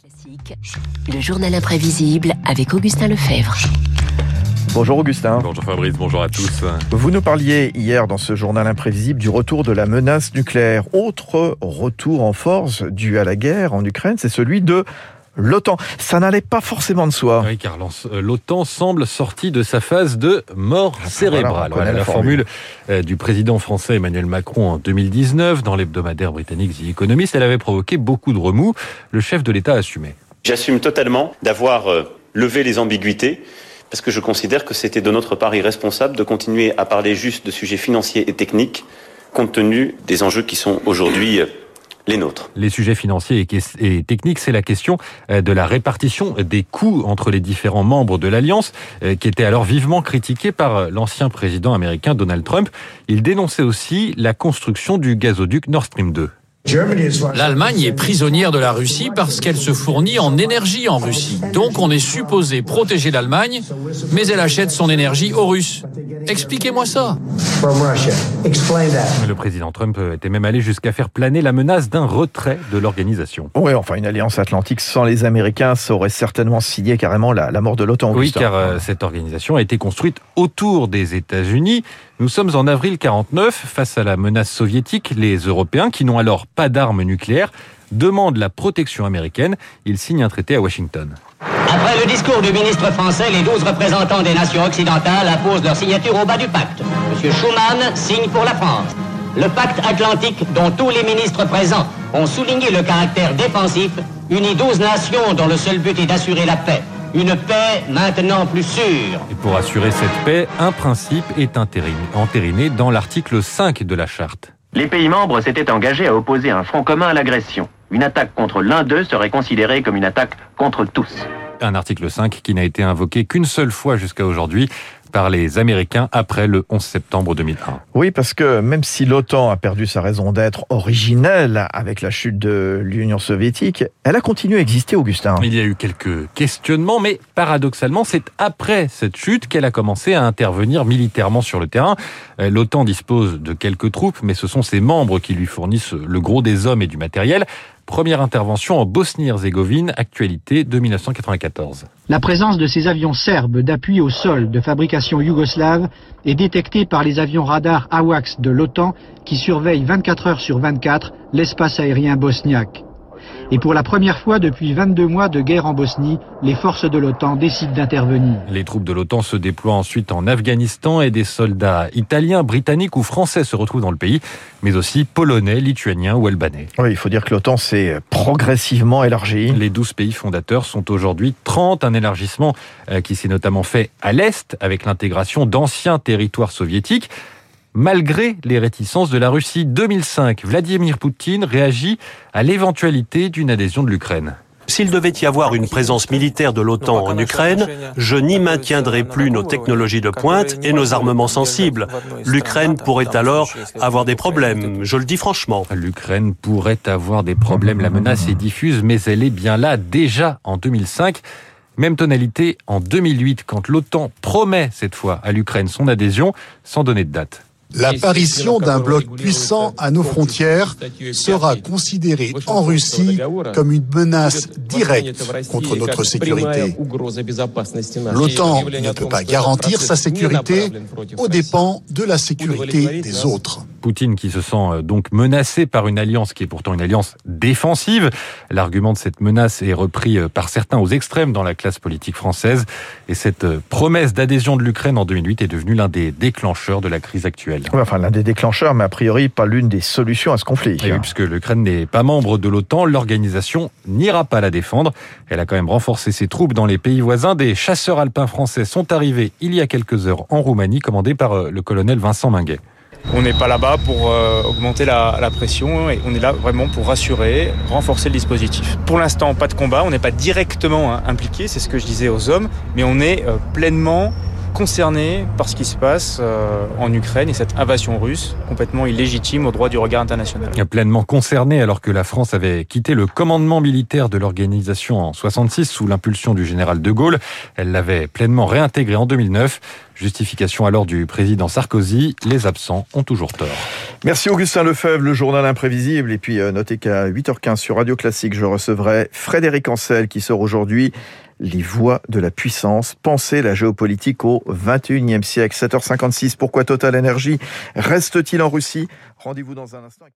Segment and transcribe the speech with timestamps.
[0.00, 0.56] Classique,
[1.12, 3.54] le journal imprévisible avec Augustin Lefebvre.
[4.72, 5.40] Bonjour Augustin.
[5.42, 6.64] Bonjour Fabrice, bonjour à tous.
[6.90, 10.84] Vous nous parliez hier dans ce journal imprévisible du retour de la menace nucléaire.
[10.94, 14.86] Autre retour en force dû à la guerre en Ukraine, c'est celui de
[15.40, 15.76] l'OTAN.
[15.98, 17.42] Ça n'allait pas forcément de soi.
[17.46, 17.76] Oui, car
[18.12, 21.70] euh, l'OTAN semble sortie de sa phase de mort Ah, cérébrale.
[21.70, 22.44] voilà, Voilà, la formule.
[22.44, 22.44] formule
[22.90, 27.58] euh, du président français Emmanuel Macron en 2019 dans l'hebdomadaire britannique The Economist, elle avait
[27.58, 28.74] provoqué beaucoup de remous.
[29.10, 30.14] Le chef de l'État assumait.
[30.44, 33.42] J'assume totalement d'avoir euh, levé les ambiguïtés
[33.90, 37.44] parce que je considère que c'était de notre part irresponsable de continuer à parler juste
[37.46, 38.84] de sujets financiers et techniques
[39.32, 41.40] compte tenu des enjeux qui sont aujourd'hui
[42.56, 43.46] les sujets financiers
[43.78, 44.98] et techniques, c'est la question
[45.30, 49.44] euh, de la répartition des coûts entre les différents membres de l'Alliance, euh, qui était
[49.44, 52.68] alors vivement critiquée par euh, l'ancien président américain Donald Trump.
[53.08, 56.30] Il dénonçait aussi la construction du gazoduc Nord Stream 2.
[57.34, 61.40] L'Allemagne est prisonnière de la Russie parce qu'elle se fournit en énergie en Russie.
[61.54, 63.62] Donc on est supposé protéger l'Allemagne,
[64.12, 65.82] mais elle achète son énergie aux Russes.
[66.28, 67.16] Expliquez-moi ça.
[67.38, 68.12] from Russia.
[68.44, 69.26] Explain that.
[69.26, 73.50] Le président Trump était même allé jusqu'à faire planer la menace d'un retrait de l'organisation.
[73.56, 77.60] Oui, enfin une alliance atlantique sans les Américains, ça aurait certainement signé carrément la, la
[77.62, 78.12] mort de l'OTAN.
[78.14, 81.82] Oui, car euh, cette organisation a été construite autour des États-Unis.
[82.20, 85.14] Nous sommes en avril 49, face à la menace soviétique.
[85.16, 87.50] Les Européens, qui n'ont alors pas d'armes nucléaires,
[87.92, 89.56] demandent la protection américaine.
[89.84, 91.14] Ils signent un traité à Washington.
[91.40, 96.20] Après le discours du ministre français, les 12 représentants des nations occidentales apposent leur signature
[96.20, 96.80] au bas du pacte.
[96.80, 97.32] M.
[97.32, 98.94] Schuman signe pour la France.
[99.36, 103.92] Le pacte atlantique, dont tous les ministres présents ont souligné le caractère défensif,
[104.28, 106.82] unit 12 nations dont le seul but est d'assurer la paix.
[107.14, 109.20] Une paix maintenant plus sûre.
[109.30, 114.06] Et pour assurer cette paix, un principe est entériné, entériné dans l'article 5 de la
[114.06, 114.52] charte.
[114.72, 117.68] Les pays membres s'étaient engagés à opposer un front commun à l'agression.
[117.90, 121.26] Une attaque contre l'un d'eux serait considérée comme une attaque contre tous.
[121.60, 124.68] Un article 5 qui n'a été invoqué qu'une seule fois jusqu'à aujourd'hui
[125.10, 127.80] par les Américains après le 11 septembre 2001.
[127.94, 132.38] Oui, parce que même si l'OTAN a perdu sa raison d'être originelle avec la chute
[132.38, 135.34] de l'Union soviétique, elle a continué à exister, Augustin.
[135.42, 140.14] Il y a eu quelques questionnements, mais paradoxalement, c'est après cette chute qu'elle a commencé
[140.14, 141.96] à intervenir militairement sur le terrain.
[142.40, 146.20] Euh, L'OTAN dispose de quelques troupes, mais ce sont ses membres qui lui fournissent le
[146.20, 147.46] gros des hommes et du matériel.
[147.90, 151.86] Première intervention en Bosnie-Herzégovine, actualité de 1994.
[152.08, 155.88] La présence de ces avions serbes d'appui au sol de fabrication yougoslave
[156.24, 161.12] est détectée par les avions radars AWACS de l'OTAN qui surveillent 24 heures sur 24
[161.32, 162.84] l'espace aérien bosniaque.
[163.50, 166.98] Et pour la première fois depuis 22 mois de guerre en Bosnie, les forces de
[166.98, 168.40] l'OTAN décident d'intervenir.
[168.48, 173.02] Les troupes de l'OTAN se déploient ensuite en Afghanistan et des soldats italiens, britanniques ou
[173.02, 174.20] français se retrouvent dans le pays,
[174.62, 176.66] mais aussi polonais, lituaniens ou albanais.
[176.78, 179.52] Oui, il faut dire que l'OTAN s'est progressivement élargie.
[179.52, 182.54] Les 12 pays fondateurs sont aujourd'hui 30, un élargissement
[182.90, 187.10] euh, qui s'est notamment fait à l'Est avec l'intégration d'anciens territoires soviétiques.
[187.74, 191.98] Malgré les réticences de la Russie 2005, Vladimir Poutine réagit
[192.32, 194.34] à l'éventualité d'une adhésion de l'Ukraine.
[194.66, 199.30] S'il devait y avoir une présence militaire de l'OTAN en Ukraine, je n'y maintiendrai plus
[199.30, 201.86] nos technologies de pointe et nos armements sensibles.
[202.26, 205.64] L'Ukraine pourrait alors avoir des problèmes, je le dis franchement.
[205.72, 210.40] L'Ukraine pourrait avoir des problèmes, la menace est diffuse, mais elle est bien là déjà
[210.42, 211.20] en 2005.
[211.76, 216.32] Même tonalité en 2008, quand l'OTAN promet cette fois à l'Ukraine son adhésion,
[216.64, 217.44] sans donner de date.
[217.74, 220.76] L'apparition d'un bloc puissant à nos frontières
[221.12, 223.18] sera considérée en Russie
[223.54, 226.76] comme une menace directe contre notre sécurité.
[228.12, 230.70] L'OTAN ne peut pas garantir sa sécurité
[231.16, 233.64] aux dépens de la sécurité des autres.
[233.80, 237.16] Poutine qui se sent euh, donc menacé par une alliance qui est pourtant une alliance
[237.24, 238.10] défensive.
[238.50, 242.16] L'argument de cette menace est repris euh, par certains aux extrêmes dans la classe politique
[242.16, 242.66] française.
[243.08, 246.88] Et cette euh, promesse d'adhésion de l'Ukraine en 2008 est devenue l'un des déclencheurs de
[246.88, 247.62] la crise actuelle.
[247.72, 250.76] Oui, enfin, l'un des déclencheurs, mais a priori pas l'une des solutions à ce conflit.
[250.84, 254.92] Et oui, puisque l'Ukraine n'est pas membre de l'OTAN, l'organisation n'ira pas la défendre.
[255.28, 257.34] Elle a quand même renforcé ses troupes dans les pays voisins.
[257.34, 261.50] Des chasseurs alpins français sont arrivés il y a quelques heures en Roumanie, commandés par
[261.50, 262.60] le colonel Vincent Minguet.
[263.14, 266.86] On n'est pas là-bas pour euh, augmenter la, pression et on est là vraiment pour
[266.86, 268.76] rassurer, renforcer le dispositif.
[268.86, 271.86] Pour l'instant, pas de combat, on n'est pas directement hein, impliqué, c'est ce que je
[271.86, 274.12] disais aux hommes, mais on est euh, pleinement
[274.52, 279.46] concerné par ce qui se passe euh, en Ukraine et cette invasion russe complètement illégitime
[279.46, 280.50] au droit du regard international.
[280.68, 285.64] Pleinement concerné alors que la France avait quitté le commandement militaire de l'organisation en 66
[285.64, 287.18] sous l'impulsion du général de Gaulle.
[287.56, 289.60] Elle l'avait pleinement réintégré en 2009.
[289.94, 293.48] Justification alors du président Sarkozy, les absents ont toujours tort.
[294.04, 296.10] Merci Augustin Lefebvre, le journal imprévisible.
[296.10, 300.40] Et puis euh, notez qu'à 8h15 sur Radio Classique, je recevrai Frédéric Ancel qui sort
[300.40, 300.92] aujourd'hui
[301.40, 302.94] les voies de la puissance.
[303.02, 305.56] Pensez la géopolitique au 21e siècle.
[305.56, 307.38] 7h56, pourquoi Total Energy
[307.74, 308.86] reste-t-il en Russie?
[309.16, 310.06] Rendez-vous dans un instant.